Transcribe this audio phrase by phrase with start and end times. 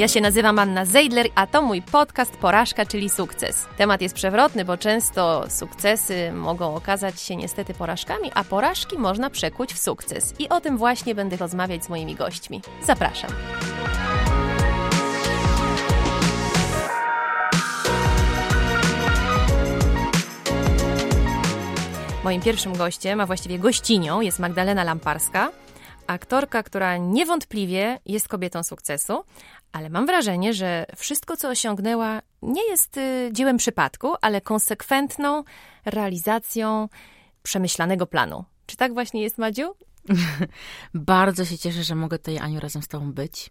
[0.00, 3.66] Ja się nazywam Anna Zeidler, a to mój podcast Porażka, czyli sukces.
[3.76, 9.74] Temat jest przewrotny, bo często sukcesy mogą okazać się niestety porażkami, a porażki można przekuć
[9.74, 10.34] w sukces.
[10.38, 12.60] I o tym właśnie będę rozmawiać z moimi gośćmi.
[12.82, 13.30] Zapraszam.
[22.24, 25.50] Moim pierwszym gościem, a właściwie gościnią jest Magdalena Lamparska,
[26.06, 29.24] aktorka, która niewątpliwie jest kobietą sukcesu,
[29.72, 35.44] ale mam wrażenie, że wszystko, co osiągnęła, nie jest y, dziełem przypadku, ale konsekwentną
[35.84, 36.88] realizacją
[37.42, 38.44] przemyślanego planu.
[38.66, 39.74] Czy tak właśnie jest, Madziu?
[40.94, 43.50] Bardzo się cieszę, że mogę tutaj, Aniu, razem z Tobą być.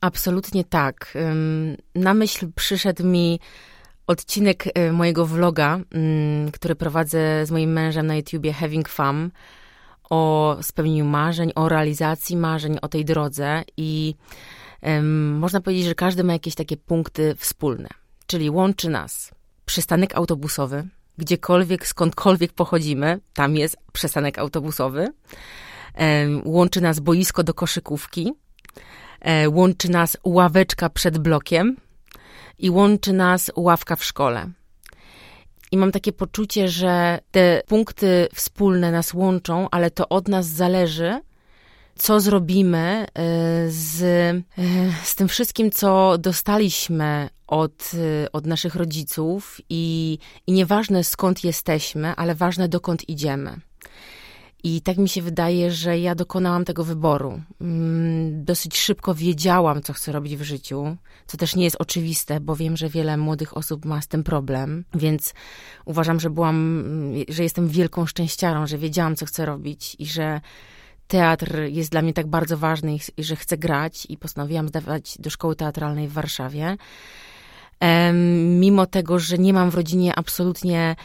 [0.00, 1.14] Absolutnie tak.
[1.94, 3.40] Na myśl przyszedł mi
[4.06, 5.78] odcinek y, mojego vloga,
[6.52, 9.30] który prowadzę z moim mężem na YouTubie Having Fun
[10.10, 14.14] o spełnieniu marzeń, o realizacji marzeń, o tej drodze i
[15.32, 17.88] można powiedzieć, że każdy ma jakieś takie punkty wspólne,
[18.26, 25.08] czyli łączy nas przystanek autobusowy, gdziekolwiek, skądkolwiek pochodzimy, tam jest przystanek autobusowy,
[26.44, 28.32] łączy nas boisko do koszykówki,
[29.24, 31.76] um, łączy nas ławeczka przed blokiem.
[32.58, 34.50] I łączy nas ławka w szkole.
[35.72, 41.20] I mam takie poczucie, że te punkty wspólne nas łączą, ale to od nas zależy,
[41.96, 43.06] co zrobimy e,
[43.70, 44.42] z, e,
[45.04, 47.90] z tym wszystkim, co dostaliśmy od,
[48.24, 53.60] e, od naszych rodziców, i, i nieważne skąd jesteśmy, ale ważne dokąd idziemy.
[54.64, 57.40] I tak mi się wydaje, że ja dokonałam tego wyboru.
[57.60, 62.56] Mm, dosyć szybko wiedziałam, co chcę robić w życiu, co też nie jest oczywiste, bo
[62.56, 65.34] wiem, że wiele młodych osób ma z tym problem, więc
[65.84, 66.84] uważam, że byłam,
[67.28, 70.40] że jestem wielką szczęściarą, że wiedziałam, co chcę robić i że
[71.14, 75.30] teatr jest dla mnie tak bardzo ważny i że chcę grać i postanowiłam zdawać do
[75.30, 76.76] szkoły teatralnej w Warszawie.
[78.44, 80.96] Mimo tego, że nie mam w rodzinie absolutnie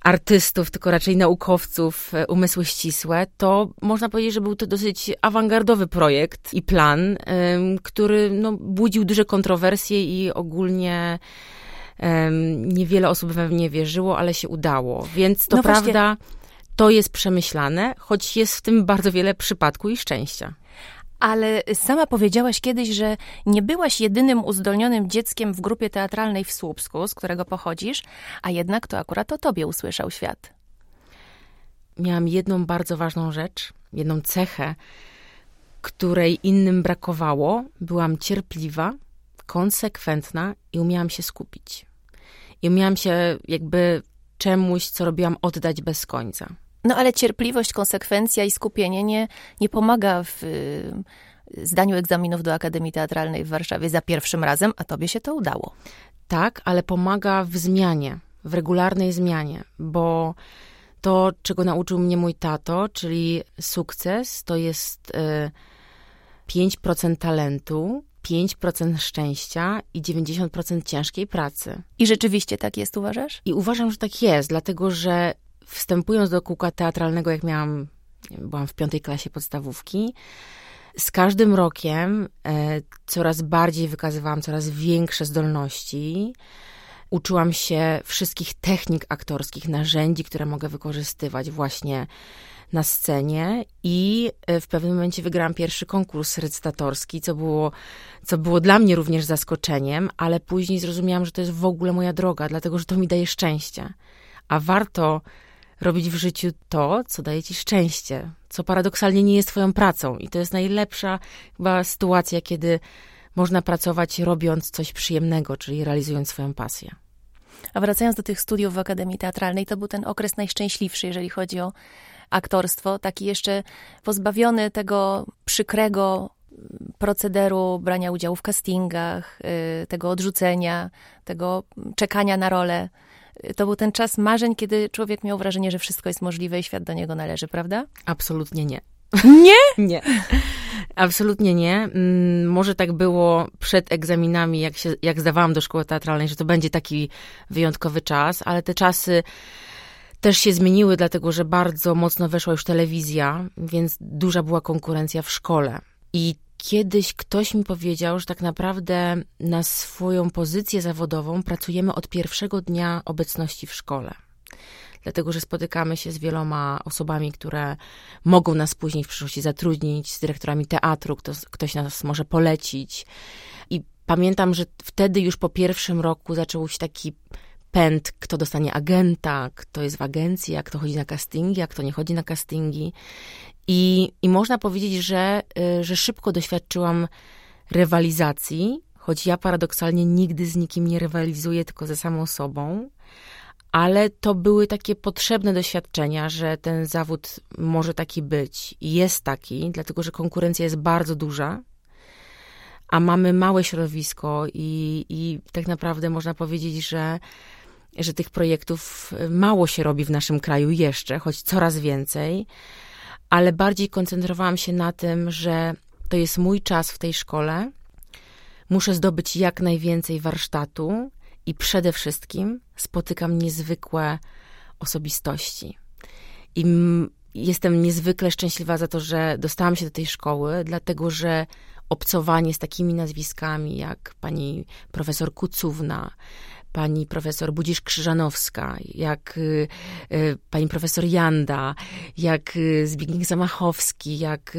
[0.00, 5.86] artystów, tylko raczej naukowców, e, umysły ścisłe, to można powiedzieć, że był to dosyć awangardowy
[5.86, 7.16] projekt i plan,
[7.82, 11.18] który no, budził duże kontrowersje i ogólnie
[12.56, 15.08] niewiele osób we mnie wierzyło, ale się udało.
[15.14, 16.16] Więc to no prawda,
[16.76, 20.54] to jest przemyślane, choć jest w tym bardzo wiele przypadku i szczęścia
[21.20, 23.16] ale sama powiedziałaś kiedyś, że
[23.46, 28.02] nie byłaś jedynym uzdolnionym dzieckiem w grupie teatralnej w Słupsku, z którego pochodzisz,
[28.42, 30.52] a jednak to akurat o tobie usłyszał świat.
[31.98, 34.74] Miałam jedną bardzo ważną rzecz, jedną cechę,
[35.82, 37.64] której innym brakowało.
[37.80, 38.94] Byłam cierpliwa,
[39.46, 41.86] konsekwentna i umiałam się skupić.
[42.62, 44.02] I umiałam się jakby
[44.40, 46.48] czemuś, co robiłam, oddać bez końca.
[46.84, 49.28] No ale cierpliwość, konsekwencja i skupienie nie,
[49.60, 50.92] nie pomaga w y,
[51.62, 55.74] zdaniu egzaminów do Akademii Teatralnej w Warszawie za pierwszym razem, a tobie się to udało.
[56.28, 60.34] Tak, ale pomaga w zmianie, w regularnej zmianie, bo
[61.00, 65.50] to, czego nauczył mnie mój tato, czyli sukces, to jest y,
[66.48, 71.82] 5% talentu, 5% szczęścia i 90% ciężkiej pracy.
[71.98, 73.42] I rzeczywiście tak jest, uważasz?
[73.44, 75.34] I uważam, że tak jest, dlatego że
[75.66, 77.86] wstępując do kółka teatralnego, jak miałam,
[78.38, 80.14] byłam w piątej klasie podstawówki,
[80.98, 86.32] z każdym rokiem e, coraz bardziej wykazywałam coraz większe zdolności.
[87.10, 92.06] Uczyłam się wszystkich technik aktorskich, narzędzi, które mogę wykorzystywać właśnie
[92.72, 97.72] na scenie i e, w pewnym momencie wygrałam pierwszy konkurs recytatorski, co było,
[98.26, 102.12] co było dla mnie również zaskoczeniem, ale później zrozumiałam, że to jest w ogóle moja
[102.12, 103.92] droga, dlatego że to mi daje szczęście.
[104.48, 105.20] A warto
[105.80, 110.16] robić w życiu to, co daje ci szczęście, co paradoksalnie nie jest twoją pracą.
[110.16, 111.18] I to jest najlepsza
[111.56, 112.80] chyba sytuacja, kiedy
[113.36, 116.90] można pracować robiąc coś przyjemnego, czyli realizując swoją pasję.
[117.74, 121.60] A wracając do tych studiów w Akademii Teatralnej, to był ten okres najszczęśliwszy, jeżeli chodzi
[121.60, 121.72] o
[122.30, 123.62] aktorstwo, taki jeszcze
[124.02, 126.30] pozbawiony tego przykrego
[126.98, 129.38] procederu brania udziału w castingach,
[129.82, 130.90] y, tego odrzucenia,
[131.24, 131.62] tego
[131.96, 132.88] czekania na rolę
[133.56, 136.82] to był ten czas marzeń, kiedy człowiek miał wrażenie, że wszystko jest możliwe i świat
[136.82, 137.86] do niego należy, prawda?
[138.04, 138.80] Absolutnie nie.
[139.24, 139.52] Nie?
[139.88, 140.02] nie.
[140.94, 141.74] Absolutnie nie.
[141.76, 146.44] Mm, może tak było przed egzaminami, jak, się, jak zdawałam do szkoły teatralnej, że to
[146.44, 147.08] będzie taki
[147.50, 149.22] wyjątkowy czas, ale te czasy
[150.20, 155.30] też się zmieniły, dlatego że bardzo mocno weszła już telewizja, więc duża była konkurencja w
[155.30, 155.80] szkole.
[156.12, 162.60] I Kiedyś ktoś mi powiedział, że tak naprawdę na swoją pozycję zawodową pracujemy od pierwszego
[162.60, 164.14] dnia obecności w szkole.
[165.02, 167.76] dlatego że spotykamy się z wieloma osobami, które
[168.24, 173.06] mogą nas później w przyszłości zatrudnić, z dyrektorami teatru, kto, ktoś nas może polecić.
[173.70, 177.12] I pamiętam, że wtedy już po pierwszym roku zaczął się taki
[177.70, 181.82] pęd, kto dostanie agenta, kto jest w agencji, jak kto chodzi na castingi, jak kto
[181.82, 182.92] nie chodzi na castingi.
[183.66, 185.42] I, i można powiedzieć, że,
[185.80, 187.08] y, że szybko doświadczyłam
[187.70, 192.90] rywalizacji, choć ja paradoksalnie nigdy z nikim nie rywalizuję, tylko ze samą sobą.
[193.72, 199.70] Ale to były takie potrzebne doświadczenia, że ten zawód może taki być i jest taki,
[199.70, 201.60] dlatego że konkurencja jest bardzo duża,
[202.90, 207.18] a mamy małe środowisko i, i tak naprawdę można powiedzieć, że
[207.98, 212.46] że tych projektów mało się robi w naszym kraju jeszcze, choć coraz więcej,
[213.30, 215.74] ale bardziej koncentrowałam się na tym, że
[216.08, 217.70] to jest mój czas w tej szkole.
[218.70, 221.10] Muszę zdobyć jak najwięcej warsztatu
[221.46, 224.18] i przede wszystkim spotykam niezwykłe
[224.78, 225.78] osobistości.
[226.56, 226.64] I
[227.34, 231.46] jestem niezwykle szczęśliwa za to, że dostałam się do tej szkoły, dlatego że
[231.88, 236.10] obcowanie z takimi nazwiskami jak pani profesor Kucówna,
[236.72, 239.68] pani profesor Budzisz-Krzyżanowska, jak y,
[240.12, 241.74] y, pani profesor Janda,
[242.16, 244.56] jak y, Zbigniew Zamachowski, jak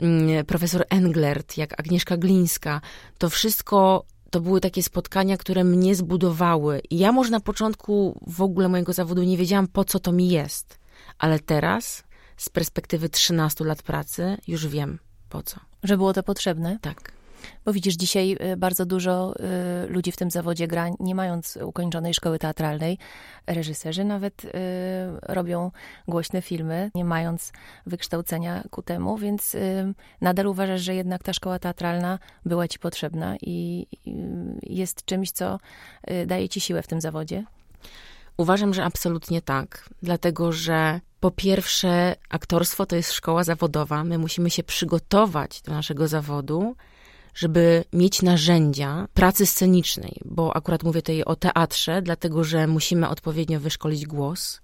[0.00, 2.80] mm, profesor Englert, jak Agnieszka Glińska.
[3.18, 6.80] To wszystko to były takie spotkania, które mnie zbudowały.
[6.90, 10.28] I ja może na początku w ogóle mojego zawodu nie wiedziałam, po co to mi
[10.28, 10.78] jest.
[11.18, 12.04] Ale teraz,
[12.36, 14.98] z perspektywy 13 lat pracy, już wiem,
[15.28, 15.60] po co.
[15.82, 16.78] Że było to potrzebne?
[16.80, 17.15] Tak.
[17.64, 19.34] Bo widzisz, dzisiaj y, bardzo dużo
[19.84, 22.98] y, ludzi w tym zawodzie gra, nie mając ukończonej szkoły teatralnej.
[23.46, 24.50] Reżyserzy nawet y,
[25.22, 25.70] robią
[26.08, 27.52] głośne filmy, nie mając
[27.86, 29.56] wykształcenia ku temu, więc
[30.20, 33.86] nadal uważasz, że jednak ta szkoła teatralna była ci potrzebna i
[34.62, 35.58] jest czymś, co
[36.26, 37.44] daje ci siłę w tym zawodzie?
[38.36, 44.04] Uważam, że absolutnie tak, dlatego że po pierwsze, aktorstwo to jest szkoła zawodowa.
[44.04, 46.76] My musimy się przygotować do naszego zawodu
[47.36, 53.60] żeby mieć narzędzia pracy scenicznej, bo akurat mówię tutaj o teatrze, dlatego że musimy odpowiednio
[53.60, 54.60] wyszkolić głos.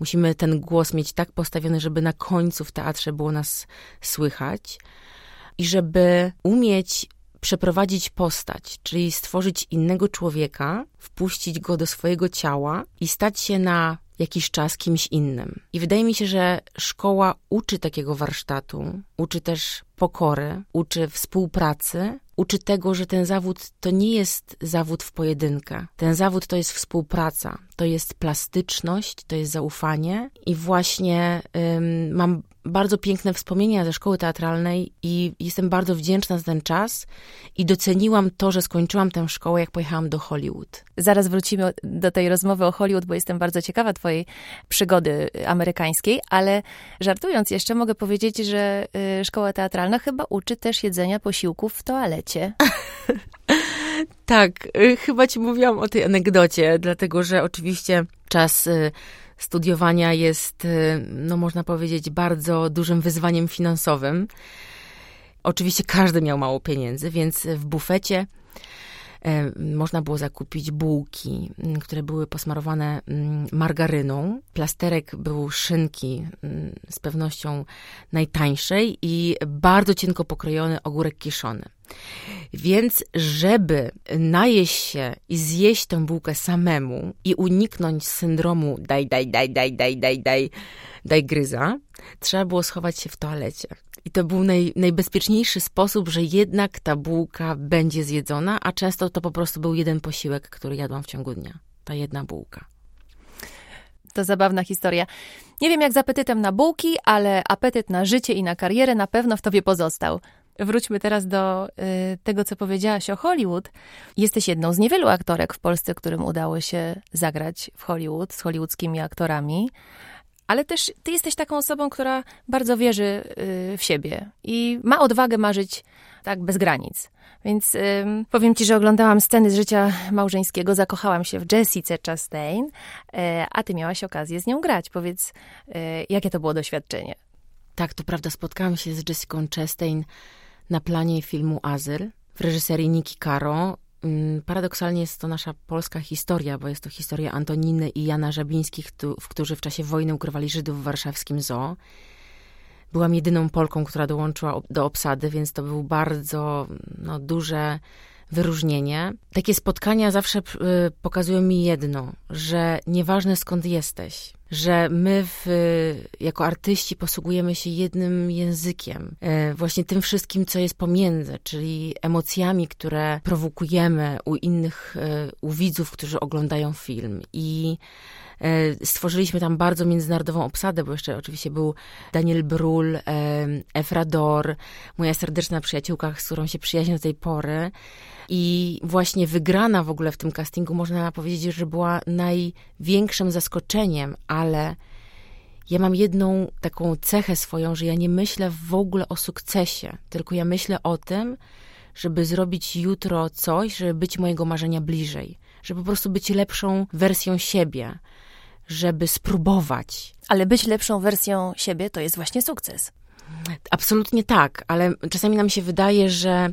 [0.00, 3.66] Musimy ten głos mieć tak postawiony, żeby na końcu w teatrze było nas
[4.00, 4.78] słychać
[5.58, 7.06] i żeby umieć
[7.40, 13.98] przeprowadzić postać, czyli stworzyć innego człowieka, wpuścić go do swojego ciała i stać się na
[14.18, 15.60] jakiś czas kimś innym.
[15.72, 22.58] I wydaje mi się, że szkoła uczy takiego warsztatu, uczy też pokory, uczy współpracy, uczy
[22.58, 25.86] tego, że ten zawód to nie jest zawód w pojedynkę.
[25.96, 31.42] Ten zawód to jest współpraca, to jest plastyczność, to jest zaufanie i właśnie
[31.76, 37.06] ym, mam bardzo piękne wspomnienia ze szkoły teatralnej i jestem bardzo wdzięczna za ten czas
[37.56, 40.84] i doceniłam to, że skończyłam tę szkołę, jak pojechałam do Hollywood.
[40.96, 44.26] Zaraz wrócimy do tej rozmowy o Hollywood, bo jestem bardzo ciekawa twojej
[44.68, 46.62] przygody amerykańskiej, ale
[47.00, 48.86] żartując jeszcze mogę powiedzieć, że
[49.20, 52.52] y, szkoła teatralna chyba uczy też jedzenia posiłków w toalecie.
[54.26, 58.92] tak, y, chyba ci mówiłam o tej anegdocie, dlatego że oczywiście czas y,
[59.38, 64.28] studiowania jest, y, no można powiedzieć, bardzo dużym wyzwaniem finansowym.
[65.42, 68.26] Oczywiście każdy miał mało pieniędzy, więc w bufecie
[69.56, 71.50] można było zakupić bułki,
[71.80, 73.00] które były posmarowane
[73.52, 74.40] margaryną.
[74.52, 76.26] Plasterek był szynki,
[76.90, 77.64] z pewnością
[78.12, 81.64] najtańszej i bardzo cienko pokrojony ogórek kiszony.
[82.54, 89.50] Więc, żeby najeść się i zjeść tę bułkę samemu i uniknąć syndromu daj, daj, daj,
[89.50, 90.50] daj, daj, daj, daj,
[91.04, 91.78] daj gryza,
[92.20, 93.68] trzeba było schować się w toalecie.
[94.04, 99.20] I to był naj, najbezpieczniejszy sposób, że jednak ta bułka będzie zjedzona, a często to
[99.20, 101.58] po prostu był jeden posiłek, który jadłam w ciągu dnia.
[101.84, 102.64] Ta jedna bułka.
[104.14, 105.06] To zabawna historia.
[105.60, 109.06] Nie wiem jak z apetytem na bułki, ale apetyt na życie i na karierę na
[109.06, 110.20] pewno w tobie pozostał.
[110.58, 113.70] Wróćmy teraz do y, tego, co powiedziałaś o Hollywood.
[114.16, 119.00] Jesteś jedną z niewielu aktorek w Polsce, którym udało się zagrać w Hollywood z hollywoodzkimi
[119.00, 119.70] aktorami.
[120.48, 123.24] Ale też ty jesteś taką osobą, która bardzo wierzy
[123.72, 125.84] y, w siebie i ma odwagę marzyć
[126.22, 127.10] tak bez granic.
[127.44, 127.76] Więc
[128.30, 132.70] powiem ci, że oglądałam sceny z życia małżeńskiego, zakochałam się w Jessice Chastain, y,
[133.50, 134.90] a ty miałaś okazję z nią grać.
[134.90, 135.32] Powiedz,
[135.68, 135.72] y,
[136.08, 137.14] jakie to było doświadczenie?
[137.74, 140.04] Tak, to prawda, spotkałam się z Jessica Chastain
[140.70, 143.76] na planie filmu Azyl w reżyserii Niki Caro.
[144.02, 148.92] Mm, paradoksalnie jest to nasza polska historia, bo jest to historia Antoniny i Jana Żabińskich,
[149.28, 151.76] którzy w czasie wojny ukrywali Żydów w warszawskim zoo.
[152.92, 156.66] Byłam jedyną Polką, która dołączyła do obsady, więc to było bardzo
[156.98, 157.78] no, duże
[158.32, 159.12] wyróżnienie.
[159.32, 160.42] Takie spotkania zawsze y,
[161.02, 165.46] pokazują mi jedno, że nieważne skąd jesteś, że my w,
[166.20, 172.68] jako artyści posługujemy się jednym językiem, e, właśnie tym wszystkim, co jest pomiędzy, czyli emocjami,
[172.68, 177.22] które prowokujemy u innych, e, u widzów, którzy oglądają film.
[177.32, 177.78] I
[178.40, 181.74] e, Stworzyliśmy tam bardzo międzynarodową obsadę, bo jeszcze oczywiście był
[182.12, 182.98] Daniel Brul,
[183.74, 184.56] Efra Dor,
[184.98, 187.70] moja serdeczna przyjaciółka, z którą się przyjaźnię do tej pory.
[188.28, 194.76] I właśnie wygrana w ogóle w tym castingu, można powiedzieć, że była największym zaskoczeniem, ale
[195.70, 200.34] ja mam jedną taką cechę swoją, że ja nie myślę w ogóle o sukcesie, tylko
[200.34, 201.36] ja myślę o tym,
[201.94, 207.38] żeby zrobić jutro coś, żeby być mojego marzenia bliżej, żeby po prostu być lepszą wersją
[207.38, 207.98] siebie,
[208.66, 210.14] żeby spróbować.
[210.28, 212.92] Ale być lepszą wersją siebie to jest właśnie sukces.
[213.70, 216.50] Absolutnie tak, ale czasami nam się wydaje, że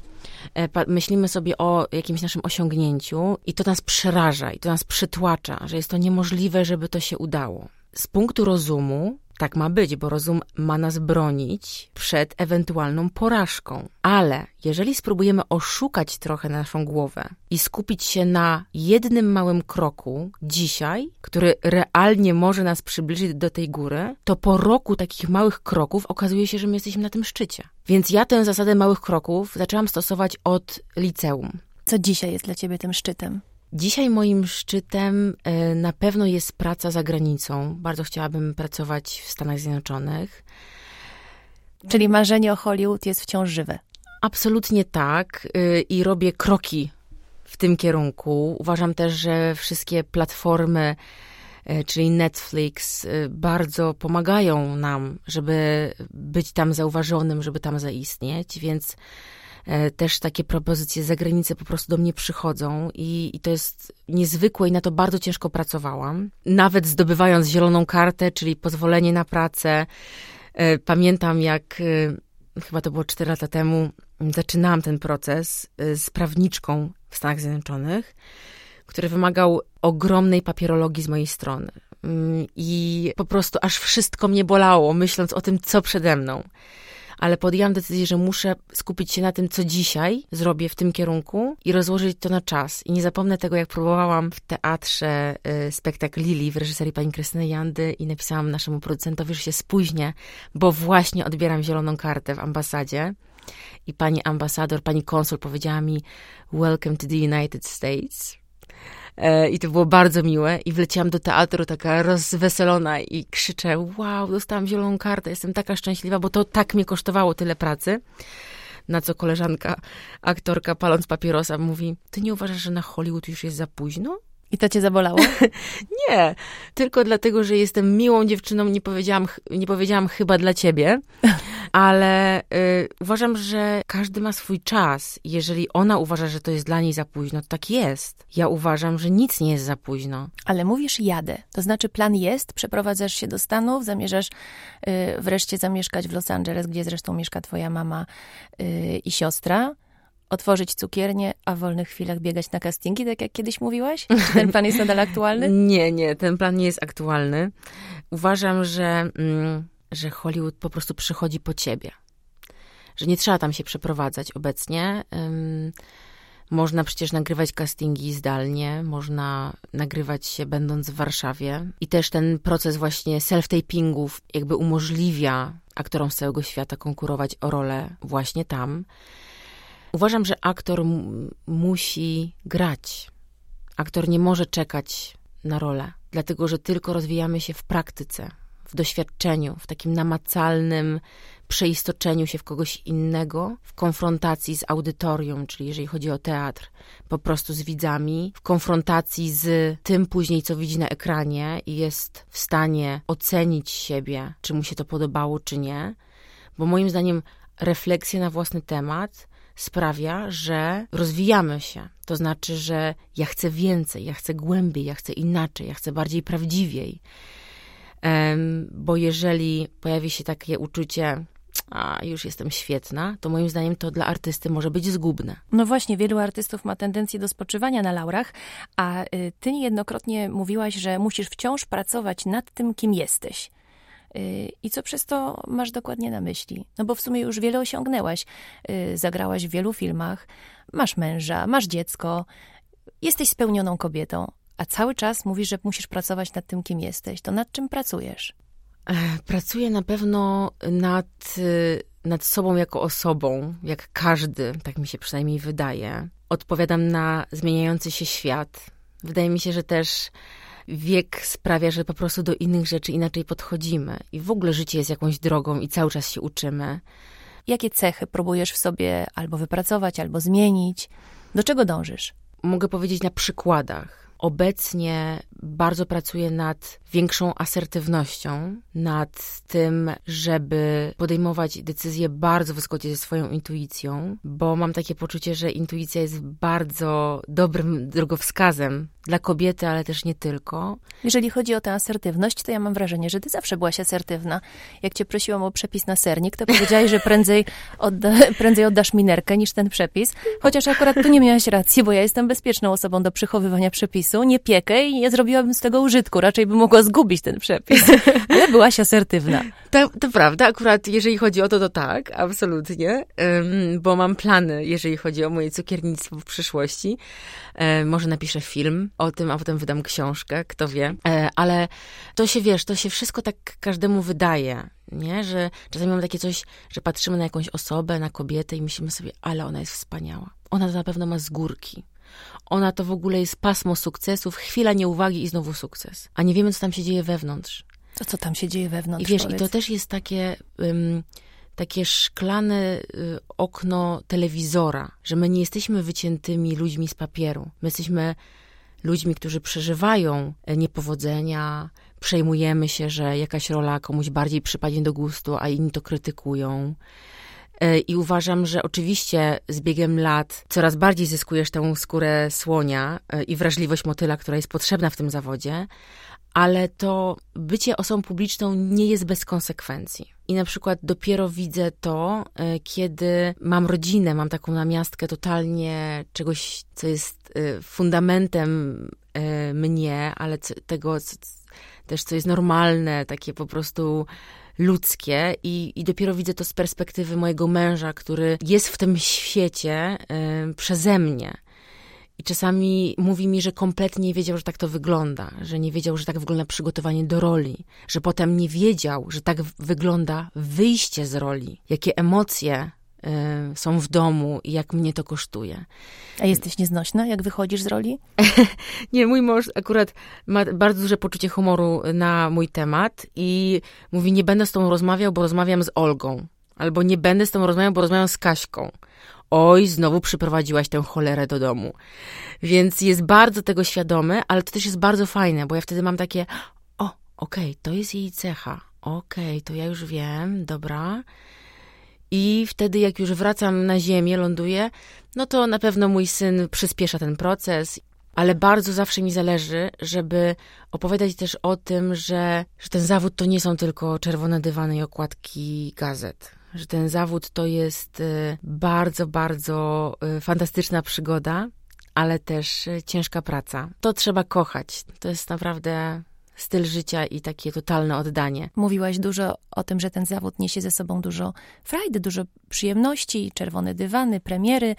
[0.53, 5.60] e, myślimy sobie o jakimś naszym osiągnięciu i to nas przeraża, i to nas przytłacza,
[5.65, 7.67] że jest to niemożliwe, żeby to się udało.
[7.96, 13.89] Z punktu rozumu tak ma być, bo rozum ma nas bronić przed ewentualną porażką.
[14.01, 21.09] Ale jeżeli spróbujemy oszukać trochę naszą głowę i skupić się na jednym małym kroku dzisiaj,
[21.21, 26.47] który realnie może nas przybliżyć do tej góry, to po roku takich małych kroków okazuje
[26.47, 27.63] się, że my jesteśmy na tym szczycie.
[27.87, 31.51] Więc ja tę zasadę małych kroków zaczęłam stosować od liceum.
[31.85, 33.41] Co dzisiaj jest dla ciebie tym szczytem?
[33.75, 37.75] Dzisiaj moim szczytem e, na pewno jest praca za granicą.
[37.75, 40.44] Bardzo chciałabym pracować w Stanach Zjednoczonych.
[41.89, 43.79] Czyli marzenie o Hollywood jest wciąż żywe.
[44.22, 46.91] Absolutnie tak e, i robię kroki
[47.44, 48.55] w tym kierunku.
[48.60, 50.96] Uważam też, że wszystkie platformy,
[51.65, 58.96] e, czyli Netflix, bardzo pomagają nam, żeby być tam zauważonym, żeby tam zaistnieć, więc
[59.95, 64.69] też takie propozycje z zagranicy po prostu do mnie przychodzą i, i to jest niezwykłe
[64.69, 66.29] i na to bardzo ciężko pracowałam.
[66.45, 69.86] Nawet zdobywając zieloną kartę, czyli pozwolenie na pracę,
[70.53, 71.81] e, pamiętam jak
[72.57, 73.89] e, chyba to było 4 lata temu,
[74.36, 78.15] zaczynałam ten proces z prawniczką w Stanach Zjednoczonych,
[78.86, 81.72] który wymagał ogromnej papierologii z mojej strony.
[82.03, 86.43] Mm, I po prostu aż wszystko mnie bolało, myśląc o tym, co przede mną
[87.17, 91.55] ale podjęłam decyzję, że muszę skupić się na tym, co dzisiaj zrobię w tym kierunku
[91.65, 92.84] i rozłożyć to na czas.
[92.86, 95.36] I nie zapomnę tego, jak próbowałam w teatrze
[95.67, 100.13] y, spektakl Lili w reżyserii pani Krystyny Jandy i napisałam naszemu producentowi, że się spóźnię,
[100.55, 103.13] bo właśnie odbieram zieloną kartę w ambasadzie.
[103.88, 106.03] I pani ambasador, pani konsul powiedziała mi
[106.53, 108.44] Welcome to the United States.
[109.17, 110.60] E, I to było bardzo miłe.
[110.65, 116.19] I wleciałam do teatru taka rozweselona i krzyczę: Wow, dostałam zieloną kartę, jestem taka szczęśliwa,
[116.19, 118.01] bo to tak mnie kosztowało tyle pracy.
[118.88, 119.75] Na co koleżanka,
[120.22, 124.19] aktorka, paląc papierosa, mówi: Ty nie uważasz, że na Hollywood już jest za późno?
[124.51, 125.19] I to cię zabolało?
[126.09, 126.35] nie,
[126.73, 130.99] tylko dlatego, że jestem miłą dziewczyną, nie powiedziałam, nie powiedziałam chyba dla ciebie,
[131.71, 132.43] ale y,
[133.01, 135.19] uważam, że każdy ma swój czas.
[135.23, 138.25] Jeżeli ona uważa, że to jest dla niej za późno, to tak jest.
[138.35, 140.29] Ja uważam, że nic nie jest za późno.
[140.45, 146.07] Ale mówisz jadę, to znaczy plan jest, przeprowadzasz się do Stanów, zamierzasz y, wreszcie zamieszkać
[146.07, 148.05] w Los Angeles, gdzie zresztą mieszka twoja mama
[148.61, 149.75] y, i siostra
[150.29, 154.08] otworzyć cukiernię, a w wolnych chwilach biegać na castingi, tak jak kiedyś mówiłaś?
[154.27, 155.50] Czy ten plan jest nadal aktualny?
[155.67, 157.51] nie, nie, ten plan nie jest aktualny.
[158.12, 161.91] Uważam, że, mm, że Hollywood po prostu przychodzi po ciebie.
[162.96, 165.03] Że nie trzeba tam się przeprowadzać obecnie.
[166.51, 171.72] można przecież nagrywać castingi zdalnie, można nagrywać się będąc w Warszawie.
[171.82, 177.96] I też ten proces właśnie self-tapingów jakby umożliwia aktorom z całego świata konkurować o rolę
[178.01, 178.86] właśnie tam.
[179.95, 180.85] Uważam, że aktor
[181.47, 183.11] musi grać.
[183.77, 188.31] Aktor nie może czekać na rolę, dlatego że tylko rozwijamy się w praktyce,
[188.65, 190.99] w doświadczeniu, w takim namacalnym
[191.47, 196.71] przeistoczeniu się w kogoś innego, w konfrontacji z audytorium, czyli jeżeli chodzi o teatr,
[197.09, 202.25] po prostu z widzami, w konfrontacji z tym później, co widzi na ekranie i jest
[202.29, 205.95] w stanie ocenić siebie, czy mu się to podobało, czy nie.
[206.57, 207.23] Bo moim zdaniem
[207.59, 211.89] refleksja na własny temat sprawia, że rozwijamy się.
[212.05, 216.24] To znaczy, że ja chcę więcej, ja chcę głębiej, ja chcę inaczej, ja chcę bardziej
[216.24, 217.00] prawdziwiej.
[218.71, 221.25] Bo jeżeli pojawi się takie uczucie,
[221.71, 225.35] a już jestem świetna, to moim zdaniem to dla artysty może być zgubne.
[225.51, 228.33] No właśnie, wielu artystów ma tendencję do spoczywania na laurach,
[228.75, 229.07] a y,
[229.39, 233.51] ty niejednokrotnie mówiłaś, że musisz wciąż pracować nad tym, kim jesteś.
[234.15, 236.65] Y, I co przez to masz dokładnie na myśli?
[236.77, 238.25] No bo w sumie już wiele osiągnęłaś.
[238.69, 240.27] Y, zagrałaś w wielu filmach,
[240.74, 242.25] masz męża, masz dziecko,
[243.01, 244.31] jesteś spełnioną kobietą.
[244.57, 247.22] a cały czas mówisz, że musisz pracować nad tym, kim jesteś.
[247.22, 248.34] To nad czym pracujesz?
[249.25, 255.39] Pracuję na pewno nad, y, nad sobą jako osobą, jak każdy, tak mi się przynajmniej
[255.39, 256.07] wydaje.
[256.29, 258.65] Odpowiadam na zmieniający się świat.
[259.03, 260.12] Wydaje mi się, że też
[260.67, 263.98] wiek sprawia, że po prostu do innych rzeczy inaczej podchodzimy.
[264.12, 266.79] I w ogóle życie jest jakąś drogą i cały czas się uczymy.
[267.48, 270.89] Jakie cechy próbujesz w sobie albo wypracować, albo zmienić?
[271.36, 272.13] Do czego dążysz?
[272.43, 274.12] Mogę powiedzieć na przykładach.
[274.17, 282.97] Obecnie bardzo pracuję nad większą asertywnością, nad tym, żeby podejmować decyzje bardzo w zgodzie ze
[282.97, 289.83] swoją intuicją, bo mam takie poczucie, że intuicja jest bardzo dobrym drogowskazem dla kobiety, ale
[289.83, 290.77] też nie tylko.
[291.03, 294.41] Jeżeli chodzi o tę asertywność, to ja mam wrażenie, że ty zawsze byłaś asertywna.
[294.83, 297.45] Jak cię prosiłam o przepis na sernik, to powiedziałaś, że prędzej,
[297.79, 300.13] odda, prędzej oddasz minerkę niż ten przepis.
[300.41, 304.23] Chociaż akurat tu nie miałaś racji, bo ja jestem bezpieczną osobą do przechowywania przepisu.
[304.23, 306.21] Nie piekę i nie zrobiłabym z tego użytku.
[306.21, 307.83] Raczej bym mogła zgubić ten przepis.
[308.29, 309.43] Ale byłaś asertywna.
[309.71, 313.05] To, to prawda, akurat jeżeli chodzi o to, to tak, absolutnie,
[313.79, 316.97] bo mam plany, jeżeli chodzi o moje cukiernictwo w przyszłości.
[317.85, 320.95] Może napiszę film o tym, a potem wydam książkę, kto wie.
[321.07, 321.67] E, ale
[322.15, 325.23] to się, wiesz, to się wszystko tak każdemu wydaje, nie?
[325.23, 329.11] Że czasami mamy takie coś, że patrzymy na jakąś osobę, na kobietę i myślimy sobie,
[329.21, 330.29] ale ona jest wspaniała.
[330.51, 331.83] Ona to na pewno ma z górki.
[332.45, 336.10] Ona to w ogóle jest pasmo sukcesów, chwila nieuwagi i znowu sukces.
[336.15, 337.63] A nie wiemy, co tam się dzieje wewnątrz.
[337.95, 339.03] To co tam się dzieje wewnątrz?
[339.03, 339.41] I wiesz, powiedz.
[339.41, 340.36] i to też jest takie...
[340.60, 341.03] Um,
[341.55, 347.50] takie szklane y, okno telewizora, że my nie jesteśmy wyciętymi ludźmi z papieru.
[347.62, 348.15] My jesteśmy
[348.84, 351.69] ludźmi, którzy przeżywają niepowodzenia,
[352.00, 356.75] przejmujemy się, że jakaś rola komuś bardziej przypadnie do gustu, a inni to krytykują.
[357.62, 363.24] E, I uważam, że oczywiście z biegiem lat coraz bardziej zyskujesz tę skórę słonia e,
[363.24, 365.67] i wrażliwość motyla, która jest potrzebna w tym zawodzie,
[366.33, 370.13] ale to bycie osobą publiczną nie jest bez konsekwencji.
[370.27, 376.63] I na przykład dopiero widzę to, e, kiedy mam rodzinę, mam taką namiastkę totalnie czegoś,
[376.75, 378.89] co jest fundamentem
[379.53, 380.98] mnie, ale tego
[381.87, 384.05] też, co jest normalne, takie po prostu
[384.57, 389.98] ludzkie i, i dopiero widzę to z perspektywy mojego męża, który jest w tym świecie
[390.50, 391.37] y, przeze mnie.
[392.18, 395.98] I czasami mówi mi, że kompletnie nie wiedział, że tak to wygląda, że nie wiedział,
[395.98, 401.15] że tak wygląda przygotowanie do roli, że potem nie wiedział, że tak wygląda wyjście z
[401.15, 402.72] roli, jakie emocje
[403.55, 405.65] są w domu i jak mnie to kosztuje.
[406.20, 408.00] A jesteś nieznośna, jak wychodzisz z roli?
[408.94, 409.94] nie, mój mąż akurat
[410.27, 415.11] ma bardzo duże poczucie humoru na mój temat i mówi, nie będę z tobą rozmawiał,
[415.11, 416.27] bo rozmawiam z Olgą.
[416.55, 418.72] Albo nie będę z tobą rozmawiał, bo rozmawiam z Kaśką.
[419.31, 421.74] Oj, znowu przyprowadziłaś tę cholerę do domu.
[422.44, 425.98] Więc jest bardzo tego świadomy, ale to też jest bardzo fajne, bo ja wtedy mam
[425.98, 426.25] takie,
[426.77, 428.61] o, okej, okay, to jest jej cecha.
[428.81, 431.03] Okej, okay, to ja już wiem, dobra.
[432.17, 434.69] I wtedy, jak już wracam na ziemię, ląduję,
[435.15, 437.79] no to na pewno mój syn przyspiesza ten proces.
[438.15, 440.35] Ale bardzo zawsze mi zależy, żeby
[440.71, 444.81] opowiadać też o tym, że, że ten zawód to nie są tylko czerwone dywany i
[444.81, 446.31] okładki gazet.
[446.53, 451.49] Że ten zawód to jest y, bardzo, bardzo y, fantastyczna przygoda,
[451.95, 453.69] ale też y, ciężka praca.
[453.81, 454.83] To trzeba kochać.
[454.99, 456.03] To jest naprawdę
[456.35, 458.50] styl życia i takie totalne oddanie.
[458.55, 463.74] Mówiłaś dużo o tym, że ten zawód niesie ze sobą dużo frajdy, dużo przyjemności, czerwone
[463.74, 464.75] dywany, premiery,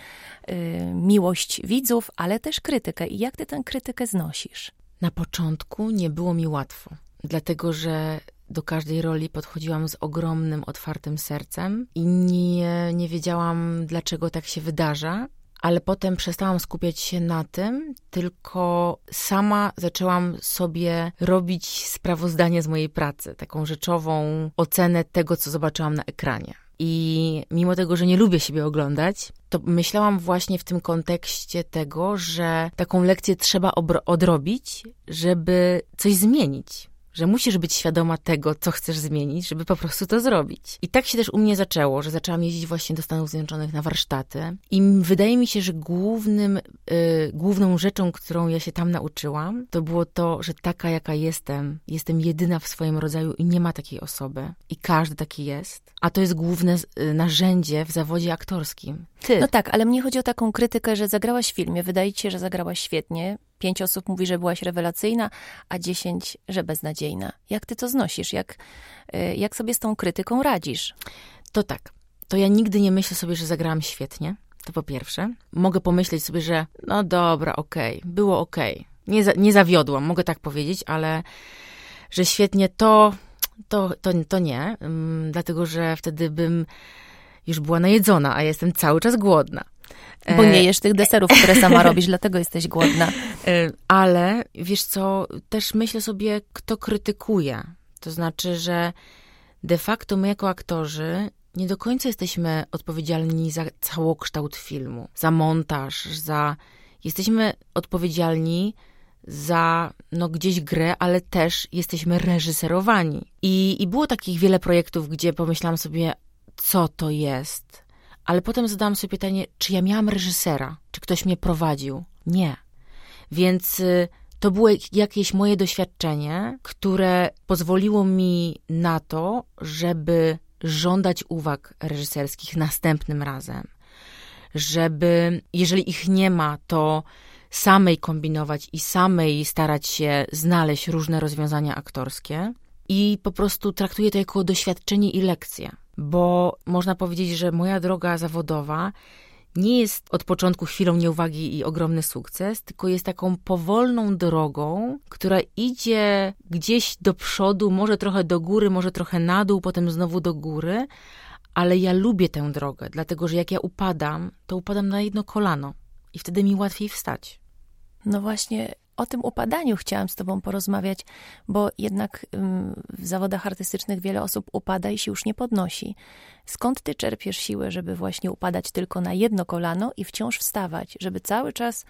[0.48, 0.54] yy,
[0.94, 3.06] miłość widzów, ale też krytykę.
[3.06, 4.72] I jak ty tę krytykę znosisz?
[5.00, 6.90] Na początku nie było mi łatwo,
[7.24, 14.30] dlatego że do każdej roli podchodziłam z ogromnym, otwartym sercem i nie, nie wiedziałam, dlaczego
[14.30, 15.28] tak się wydarza
[15.62, 22.88] ale potem przestałam skupiać się na tym, tylko sama zaczęłam sobie robić sprawozdanie z mojej
[22.88, 26.54] pracy, taką rzeczową ocenę tego, co zobaczyłam na ekranie.
[26.78, 32.16] I mimo tego, że nie lubię siebie oglądać, to myślałam właśnie w tym kontekście tego,
[32.16, 33.72] że taką lekcję trzeba
[34.06, 40.06] odrobić, żeby coś zmienić że musisz być świadoma tego, co chcesz zmienić, żeby po prostu
[40.06, 40.78] to zrobić.
[40.82, 43.82] I tak się też u mnie zaczęło, że zaczęłam jeździć właśnie do Stanów Zjednoczonych na
[43.82, 49.66] warsztaty i wydaje mi się, że głównym, y, główną rzeczą, którą ja się tam nauczyłam,
[49.70, 53.72] to było to, że taka jaka jestem, jestem jedyna w swoim rodzaju i nie ma
[53.72, 54.52] takiej osoby.
[54.70, 55.92] I każdy taki jest.
[56.00, 59.06] A to jest główne y, narzędzie w zawodzie aktorskim.
[59.20, 59.40] Ty.
[59.40, 62.30] No tak, ale mnie chodzi o taką krytykę, że zagrałaś w filmie, wydaje ci się,
[62.30, 65.30] że zagrałaś świetnie, Pięć osób mówi, że byłaś rewelacyjna,
[65.68, 67.32] a dziesięć, że beznadziejna.
[67.50, 68.32] Jak ty to znosisz?
[68.32, 68.56] Jak,
[69.14, 70.94] y, jak sobie z tą krytyką radzisz?
[71.52, 71.92] To tak.
[72.28, 74.36] To ja nigdy nie myślę sobie, że zagrałam świetnie.
[74.64, 75.34] To po pierwsze.
[75.52, 78.74] Mogę pomyśleć sobie, że no dobra, okej, okay, było okej.
[78.74, 81.22] Okay nie, za, nie zawiodłam, mogę tak powiedzieć, ale
[82.10, 83.14] że świetnie to,
[83.68, 86.66] to, to, to nie, um, dlatego że wtedy bym
[87.46, 89.64] już była najedzona, a jestem cały czas głodna.
[90.36, 93.12] Bo nie jesz tych deserów, które sama robisz, dlatego jesteś głodna.
[93.88, 97.62] Ale wiesz co, też myślę sobie, kto krytykuje.
[98.00, 98.92] To znaczy, że
[99.62, 106.04] de facto my jako aktorzy nie do końca jesteśmy odpowiedzialni za całokształt filmu, za montaż,
[106.04, 106.56] za.
[107.04, 108.74] Jesteśmy odpowiedzialni
[109.26, 113.32] za no, gdzieś grę, ale też jesteśmy reżyserowani.
[113.42, 116.12] I, I było takich wiele projektów, gdzie pomyślałam sobie,
[116.56, 117.85] co to jest.
[118.26, 122.04] Ale potem zadałam sobie pytanie, czy ja miałam reżysera, czy ktoś mnie prowadził.
[122.26, 122.56] Nie.
[123.32, 124.08] Więc y,
[124.40, 133.22] to było jakieś moje doświadczenie, które pozwoliło mi na to, żeby żądać uwag reżyserskich następnym
[133.22, 133.66] razem.
[134.54, 137.02] Żeby, jeżeli ich nie ma, to
[137.50, 142.52] samej kombinować i samej starać się znaleźć różne rozwiązania aktorskie.
[142.88, 148.18] I po prostu traktuję to jako doświadczenie i lekcję, bo można powiedzieć, że moja droga
[148.18, 148.92] zawodowa
[149.56, 155.38] nie jest od początku chwilą nieuwagi i ogromny sukces, tylko jest taką powolną drogą, która
[155.56, 160.34] idzie gdzieś do przodu, może trochę do góry, może trochę na dół, potem znowu do
[160.34, 160.86] góry,
[161.54, 165.74] ale ja lubię tę drogę, dlatego że jak ja upadam, to upadam na jedno kolano
[166.14, 167.40] i wtedy mi łatwiej wstać.
[168.04, 171.00] No właśnie, o tym upadaniu chciałam z Tobą porozmawiać,
[171.48, 172.26] bo jednak
[172.98, 175.96] w zawodach artystycznych wiele osób upada i się już nie podnosi.
[176.46, 181.20] Skąd Ty czerpiesz siłę, żeby właśnie upadać tylko na jedno kolano i wciąż wstawać, żeby
[181.20, 181.84] cały czas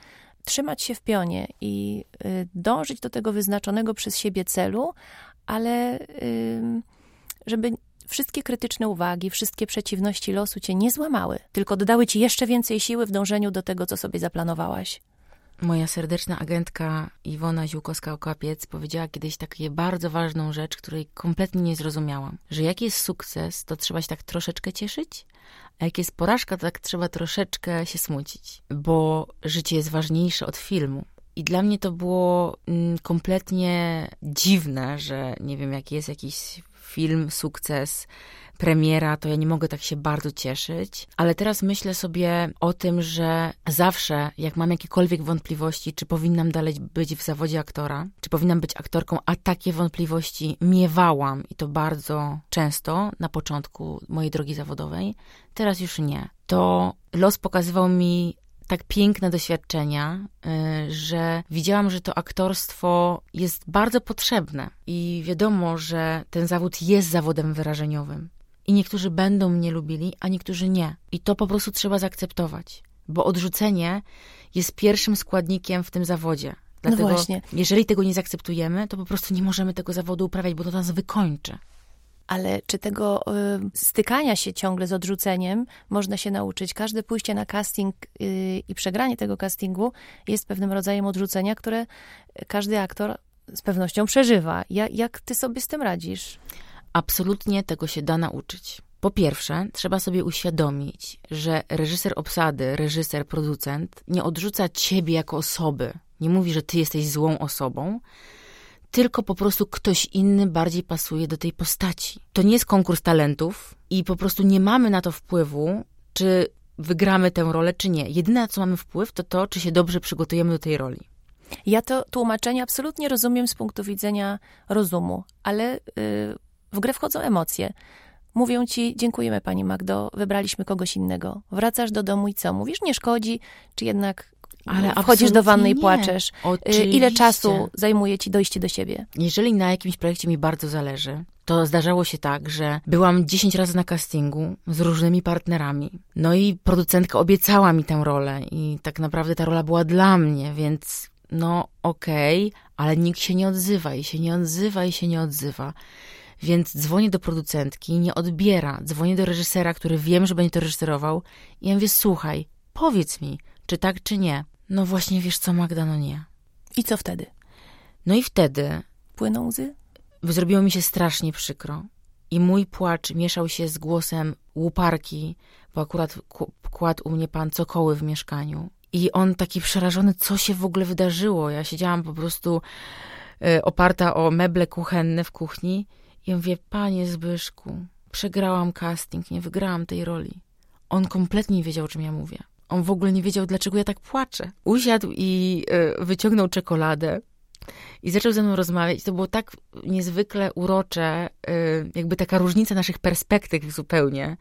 [0.44, 4.94] trzymać się w pionie i y, dążyć do tego wyznaczonego przez siebie celu,
[5.46, 5.98] ale
[7.46, 7.72] żeby
[8.08, 13.06] wszystkie krytyczne uwagi, wszystkie przeciwności losu cię nie złamały, tylko dodały ci jeszcze więcej siły
[13.06, 15.00] w dążeniu do tego, co sobie zaplanowałaś.
[15.62, 22.38] Moja serdeczna agentka Iwona Ziółkowska-Okapiec powiedziała kiedyś taką bardzo ważną rzecz, której kompletnie nie zrozumiałam.
[22.50, 25.26] Że jak jest sukces, to trzeba się tak troszeczkę cieszyć,
[25.78, 28.62] a jak jest porażka, to tak trzeba troszeczkę się smucić.
[28.70, 31.04] Bo życie jest ważniejsze od filmu.
[31.36, 37.30] I dla mnie to było mm, kompletnie dziwne, że nie wiem, jak jest jakiś film,
[37.30, 38.06] sukces,
[38.58, 41.08] premiera, to ja nie mogę tak się bardzo cieszyć.
[41.16, 46.74] Ale teraz myślę sobie o tym, że zawsze, jak mam jakiekolwiek wątpliwości, czy powinnam dalej
[46.94, 52.38] być w zawodzie aktora, czy powinnam być aktorką, a takie wątpliwości miewałam i to bardzo
[52.50, 55.14] często na początku mojej drogi zawodowej,
[55.54, 56.28] teraz już nie.
[56.46, 64.00] To los pokazywał mi tak piękne doświadczenia, y, że widziałam, że to aktorstwo jest bardzo
[64.00, 68.28] potrzebne i wiadomo, że ten zawód jest zawodem wyrażeniowym.
[68.66, 70.96] I niektórzy będą mnie lubili, a niektórzy nie.
[71.12, 74.02] I to po prostu trzeba zaakceptować, bo odrzucenie
[74.54, 76.48] jest pierwszym składnikiem w tym zawodzie.
[76.48, 77.42] No Dlatego, no właśnie.
[77.52, 80.90] jeżeli tego nie zaakceptujemy, to po prostu nie możemy tego zawodu uprawiać, bo to nas
[80.90, 81.58] wykończy.
[82.26, 86.74] Ale czy tego y, stykania się ciągle z odrzuceniem można się nauczyć?
[86.74, 89.92] Każde pójście na casting y, i przegranie tego castingu
[90.28, 91.86] jest pewnym rodzajem odrzucenia, które
[92.46, 93.18] każdy aktor
[93.54, 94.64] z pewnością przeżywa.
[94.70, 96.38] Ja, jak ty sobie z tym radzisz?
[96.96, 98.82] Absolutnie tego się da nauczyć.
[99.00, 105.92] Po pierwsze, trzeba sobie uświadomić, że reżyser obsady, reżyser, producent nie odrzuca ciebie jako osoby.
[106.20, 108.00] Nie mówi, że ty jesteś złą osobą,
[108.90, 112.20] tylko po prostu ktoś inny bardziej pasuje do tej postaci.
[112.32, 116.46] To nie jest konkurs talentów i po prostu nie mamy na to wpływu, czy
[116.78, 118.08] wygramy tę rolę, czy nie.
[118.08, 121.00] Jedyne, na co mamy wpływ, to to, czy się dobrze przygotujemy do tej roli.
[121.66, 126.36] Ja to tłumaczenie absolutnie rozumiem z punktu widzenia rozumu, ale yy,
[126.72, 127.72] w grę wchodzą emocje.
[128.34, 131.42] Mówią ci, dziękujemy pani Magdo, wybraliśmy kogoś innego.
[131.52, 132.52] Wracasz do domu i co?
[132.52, 133.40] Mówisz, nie szkodzi,
[133.74, 136.32] czy jednak ale wchodzisz do wanny i płaczesz?
[136.42, 136.84] Oczywiście.
[136.84, 139.06] Ile czasu zajmuje ci dojście do siebie?
[139.14, 143.76] Jeżeli na jakimś projekcie mi bardzo zależy, to zdarzało się tak, że byłam 10 razy
[143.76, 145.90] na castingu z różnymi partnerami.
[146.16, 150.52] No i producentka obiecała mi tę rolę i tak naprawdę ta rola była dla mnie,
[150.52, 155.08] więc no okej, okay, ale nikt się nie odzywa i się nie odzywa i się
[155.08, 155.72] nie odzywa.
[156.42, 158.80] Więc dzwonię do producentki, nie odbiera.
[158.84, 161.22] Dzwonię do reżysera, który wiem, że będzie to reżyserował
[161.60, 164.44] i ja mówię, słuchaj, powiedz mi, czy tak, czy nie.
[164.68, 166.24] No właśnie, wiesz co, Magda, no nie.
[166.76, 167.26] I co wtedy?
[168.06, 168.82] No i wtedy...
[169.16, 169.74] Płyną łzy?
[170.22, 171.82] Zrobiło mi się strasznie przykro.
[172.30, 175.36] I mój płacz mieszał się z głosem łuparki,
[175.74, 176.18] bo akurat
[176.70, 178.70] kładł u mnie pan cokoły w mieszkaniu.
[178.92, 181.50] I on taki przerażony, co się w ogóle wydarzyło.
[181.50, 182.62] Ja siedziałam po prostu
[183.42, 185.86] y, oparta o meble kuchenne w kuchni
[186.26, 190.40] i mówię, panie Zbyszku, przegrałam casting, nie wygrałam tej roli.
[190.88, 192.38] On kompletnie nie wiedział, o czym ja mówię.
[192.68, 194.50] On w ogóle nie wiedział, dlaczego ja tak płaczę.
[194.64, 195.64] Usiadł i
[196.00, 197.20] y, wyciągnął czekoladę
[198.02, 199.02] i zaczął ze mną rozmawiać.
[199.02, 204.36] To było tak niezwykle urocze, y, jakby taka różnica naszych perspektyw zupełnie,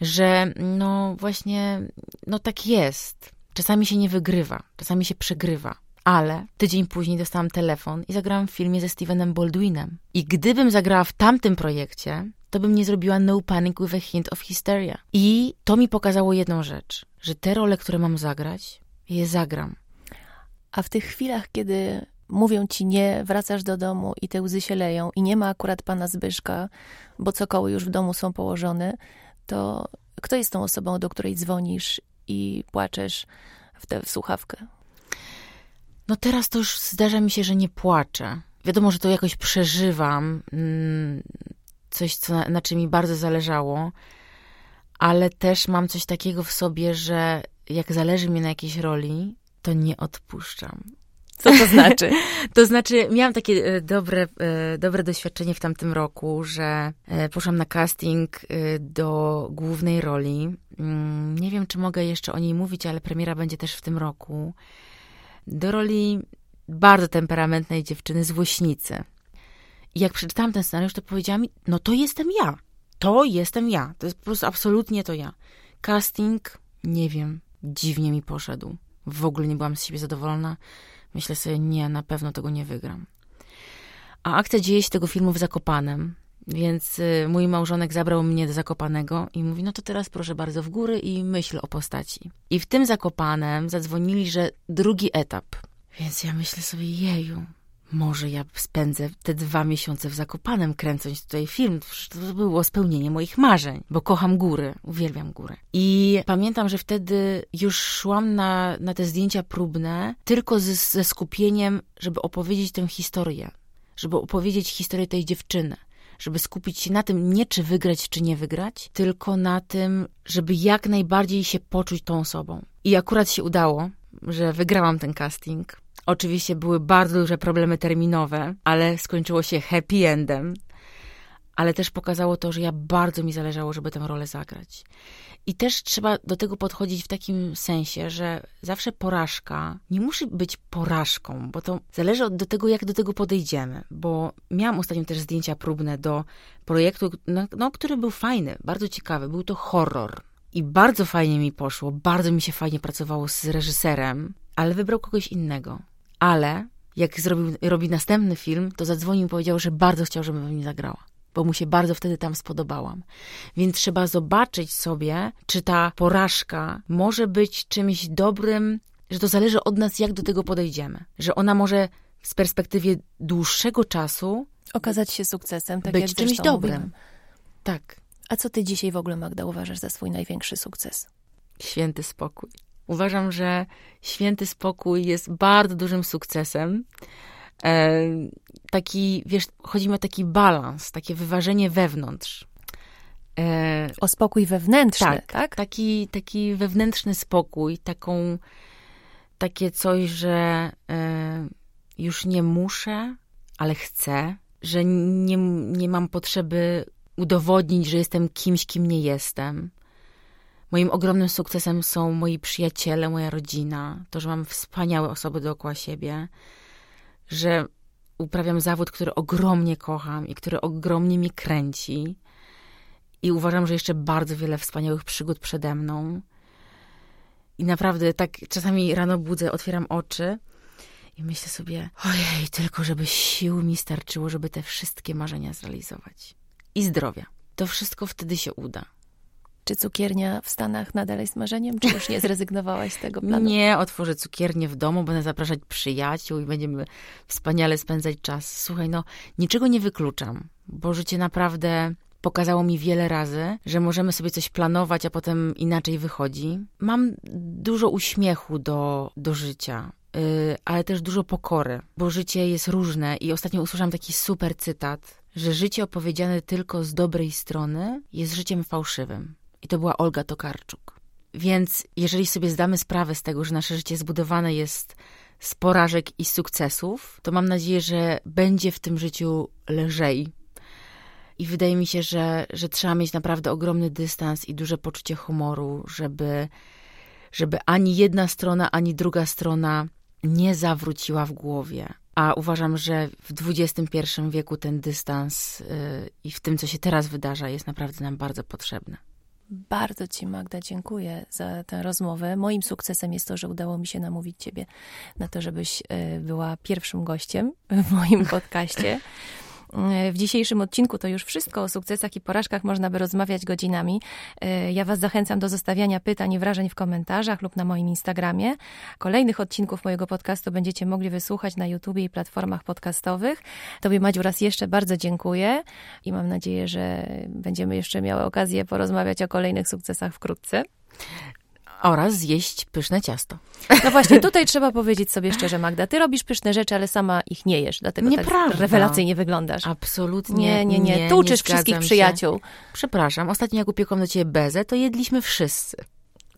[0.00, 1.82] że no właśnie,
[2.26, 3.30] no tak jest.
[3.54, 5.74] Czasami się nie wygrywa, czasami się przegrywa.
[6.04, 9.98] Ale tydzień później dostałam telefon i zagrałam w filmie ze Stevenem Baldwinem.
[10.14, 14.32] I gdybym zagrała w tamtym projekcie, to bym nie zrobiła No Panic with a Hint
[14.32, 14.98] of Hysteria.
[15.12, 19.76] I to mi pokazało jedną rzecz, że te role, które mam zagrać, je zagram.
[20.72, 24.74] A w tych chwilach, kiedy mówią ci nie, wracasz do domu i te łzy się
[24.74, 26.68] leją i nie ma akurat pana Zbyszka,
[27.18, 28.96] bo cokoły już w domu są położone,
[29.46, 29.88] to
[30.22, 33.26] kto jest tą osobą, do której dzwonisz i płaczesz
[33.74, 34.66] w tę słuchawkę?
[36.12, 38.40] No teraz to już zdarza mi się, że nie płaczę.
[38.64, 41.22] Wiadomo, że to jakoś przeżywam, mm,
[41.90, 43.92] coś, co, na, na czym mi bardzo zależało,
[44.98, 49.72] ale też mam coś takiego w sobie, że jak zależy mi na jakiejś roli, to
[49.72, 50.82] nie odpuszczam.
[51.38, 52.10] Co to znaczy?
[52.54, 57.56] to znaczy, miałam takie e, dobre, e, dobre doświadczenie w tamtym roku, że e, poszłam
[57.56, 58.40] na casting
[58.80, 60.56] do głównej roli.
[60.78, 63.98] Mm, nie wiem, czy mogę jeszcze o niej mówić, ale premiera będzie też w tym
[63.98, 64.54] roku.
[65.46, 66.18] Do roli
[66.68, 69.04] bardzo temperamentnej dziewczyny, złośnicy.
[69.94, 72.58] I jak przeczytałam ten scenariusz, to powiedziała mi, no to jestem ja.
[72.98, 73.94] To jestem ja.
[73.98, 75.32] To jest po prostu absolutnie to ja.
[75.80, 78.76] Casting, nie wiem, dziwnie mi poszedł.
[79.06, 80.56] W ogóle nie byłam z siebie zadowolona.
[81.14, 83.06] Myślę sobie, nie, na pewno tego nie wygram.
[84.22, 86.14] A akcja dzieje się tego filmu w Zakopanem,
[86.46, 90.62] więc y, mój małżonek zabrał mnie do Zakopanego i mówi, no to teraz proszę bardzo
[90.62, 92.30] w góry i myśl o postaci.
[92.50, 95.44] I w tym Zakopanem zadzwonili, że drugi etap.
[96.00, 97.42] Więc ja myślę sobie, jeju,
[97.92, 101.80] może ja spędzę te dwa miesiące w Zakopanem, kręcąc tutaj film.
[102.08, 105.56] To było spełnienie moich marzeń, bo kocham góry, uwielbiam góry.
[105.72, 111.82] I pamiętam, że wtedy już szłam na, na te zdjęcia próbne tylko z, ze skupieniem,
[112.00, 113.50] żeby opowiedzieć tę historię,
[113.96, 115.76] żeby opowiedzieć historię tej dziewczyny
[116.22, 120.54] żeby skupić się na tym, nie czy wygrać, czy nie wygrać, tylko na tym, żeby
[120.54, 122.64] jak najbardziej się poczuć tą osobą.
[122.84, 123.90] I akurat się udało,
[124.22, 125.76] że wygrałam ten casting.
[126.06, 130.54] Oczywiście były bardzo duże problemy terminowe, ale skończyło się happy endem.
[131.56, 134.84] Ale też pokazało to, że ja bardzo mi zależało, żeby tę rolę zagrać.
[135.46, 140.56] I też trzeba do tego podchodzić w takim sensie, że zawsze porażka nie musi być
[140.56, 143.84] porażką, bo to zależy od do tego, jak do tego podejdziemy.
[143.90, 146.24] Bo miałam ostatnio też zdjęcia próbne do
[146.64, 149.28] projektu, no, no, który był fajny, bardzo ciekawy.
[149.28, 150.20] Był to horror.
[150.54, 155.28] I bardzo fajnie mi poszło, bardzo mi się fajnie pracowało z reżyserem, ale wybrał kogoś
[155.28, 155.78] innego
[156.22, 160.64] ale jak zrobił, robi następny film, to zadzwonił i powiedział, że bardzo chciał, żebym nie
[160.64, 163.02] zagrała, bo mu się bardzo wtedy tam spodobałam.
[163.56, 169.78] Więc trzeba zobaczyć sobie, czy ta porażka może być czymś dobrym, że to zależy od
[169.78, 171.04] nas, jak do tego podejdziemy.
[171.18, 171.88] Że ona może
[172.22, 176.92] z perspektywy dłuższego czasu okazać się sukcesem, tak być jak czymś dobrym.
[177.62, 177.96] Tak.
[178.28, 181.08] A co ty dzisiaj w ogóle, Magda, uważasz za swój największy sukces?
[181.62, 182.50] Święty spokój.
[182.86, 183.66] Uważam, że
[184.02, 186.84] święty spokój jest bardzo dużym sukcesem.
[187.64, 188.02] E,
[188.70, 192.46] taki, wiesz, chodzi mi o taki balans, takie wyważenie wewnątrz.
[193.38, 195.32] E, o spokój wewnętrzny, tak?
[195.32, 195.56] tak?
[195.56, 198.38] Taki, taki wewnętrzny spokój, taką,
[199.38, 201.48] takie coś, że e,
[201.98, 203.16] już nie muszę,
[203.58, 205.36] ale chcę, że nie,
[205.76, 206.84] nie mam potrzeby
[207.16, 209.70] udowodnić, że jestem kimś, kim nie jestem
[210.72, 216.28] Moim ogromnym sukcesem są moi przyjaciele, moja rodzina, to, że mam wspaniałe osoby dookoła siebie,
[217.32, 217.66] że
[218.18, 222.16] uprawiam zawód, który ogromnie kocham i który ogromnie mi kręci.
[223.22, 226.20] I uważam, że jeszcze bardzo wiele wspaniałych przygód przede mną.
[227.58, 230.38] I naprawdę tak czasami rano budzę, otwieram oczy
[231.16, 236.34] i myślę sobie, ojej, tylko żeby sił mi starczyło, żeby te wszystkie marzenia zrealizować.
[236.74, 237.26] I zdrowia.
[237.56, 238.84] To wszystko wtedy się uda.
[239.64, 243.46] Czy cukiernia w Stanach nadal jest marzeniem, czy już nie zrezygnowałaś z tego planu?
[243.46, 246.84] Nie, otworzę cukiernię w domu, będę zapraszać przyjaciół i będziemy
[247.26, 248.62] wspaniale spędzać czas.
[248.62, 249.04] Słuchaj, no
[249.38, 255.06] niczego nie wykluczam, bo życie naprawdę pokazało mi wiele razy, że możemy sobie coś planować,
[255.06, 256.58] a potem inaczej wychodzi.
[256.78, 257.14] Mam
[257.62, 259.92] dużo uśmiechu do, do życia.
[260.14, 265.22] Yy, ale też dużo pokory, bo życie jest różne i ostatnio usłyszałam taki super cytat,
[265.36, 269.34] że życie opowiedziane tylko z dobrej strony jest życiem fałszywym.
[269.62, 271.00] I to była Olga Tokarczuk.
[271.34, 274.96] Więc jeżeli sobie zdamy sprawę z tego, że nasze życie zbudowane jest
[275.38, 280.28] z porażek i sukcesów, to mam nadzieję, że będzie w tym życiu lżej.
[281.38, 285.84] I wydaje mi się, że, że trzeba mieć naprawdę ogromny dystans i duże poczucie humoru,
[285.88, 286.48] żeby
[287.32, 289.86] żeby ani jedna strona, ani druga strona
[290.24, 291.94] nie zawróciła w głowie.
[292.14, 293.98] A uważam, że w XXI
[294.28, 295.66] wieku ten dystans yy,
[296.24, 298.96] i w tym, co się teraz wydarza, jest naprawdę nam bardzo potrzebny.
[299.54, 302.36] Bardzo Ci, Magda, dziękuję za tę rozmowę.
[302.36, 304.66] Moim sukcesem jest to, że udało mi się namówić Ciebie
[305.18, 309.00] na to, żebyś e, była pierwszym gościem w moim podcaście.
[310.12, 311.62] W dzisiejszym odcinku to już wszystko.
[311.62, 314.00] O sukcesach i porażkach można by rozmawiać godzinami.
[314.40, 318.54] E, ja Was zachęcam do zostawiania pytań i wrażeń w komentarzach lub na moim Instagramie.
[318.98, 323.42] Kolejnych odcinków mojego podcastu będziecie mogli wysłuchać na YouTube i platformach podcastowych.
[323.80, 325.62] Tobie, Madziu, raz jeszcze bardzo dziękuję
[326.04, 330.62] i mam nadzieję, że będziemy jeszcze miały okazję porozmawiać o kolejnych sukcesach wkrótce
[331.82, 333.38] oraz zjeść pyszne ciasto.
[333.84, 337.46] No właśnie, tutaj trzeba powiedzieć sobie szczerze, Magda, ty robisz pyszne rzeczy, ale sama ich
[337.46, 338.50] nie jesz, dlatego Nieprawda.
[338.50, 339.66] tak rewelacyjnie wyglądasz.
[339.66, 340.64] Absolutnie nie.
[340.64, 341.08] Nie, nie, nie.
[341.08, 342.40] Tu uczysz wszystkich przyjaciół.
[342.72, 345.76] Przepraszam, ostatnio jak upiekłam do ciebie bezę, to jedliśmy wszyscy.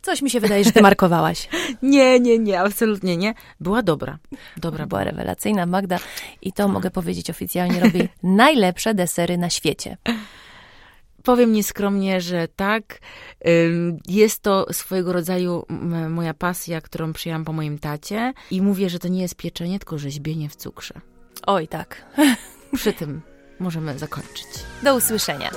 [0.03, 1.49] Coś mi się wydaje, że ty markowałaś.
[1.83, 3.35] nie, nie, nie, absolutnie nie.
[3.61, 4.19] Była dobra.
[4.57, 4.87] Dobra.
[4.87, 5.99] Była rewelacyjna Magda
[6.43, 9.97] i to mogę powiedzieć oficjalnie, robi najlepsze desery na świecie.
[11.25, 12.99] Powiem nieskromnie, że tak.
[14.09, 15.67] Jest to swojego rodzaju
[16.09, 19.99] moja pasja, którą przyjęłam po moim tacie i mówię, że to nie jest pieczenie, tylko
[19.99, 20.95] rzeźbienie w cukrze.
[21.47, 22.05] Oj, tak.
[22.75, 23.23] Przy tym
[23.61, 24.47] możemy zakończyć.
[24.83, 25.51] Do usłyszenia.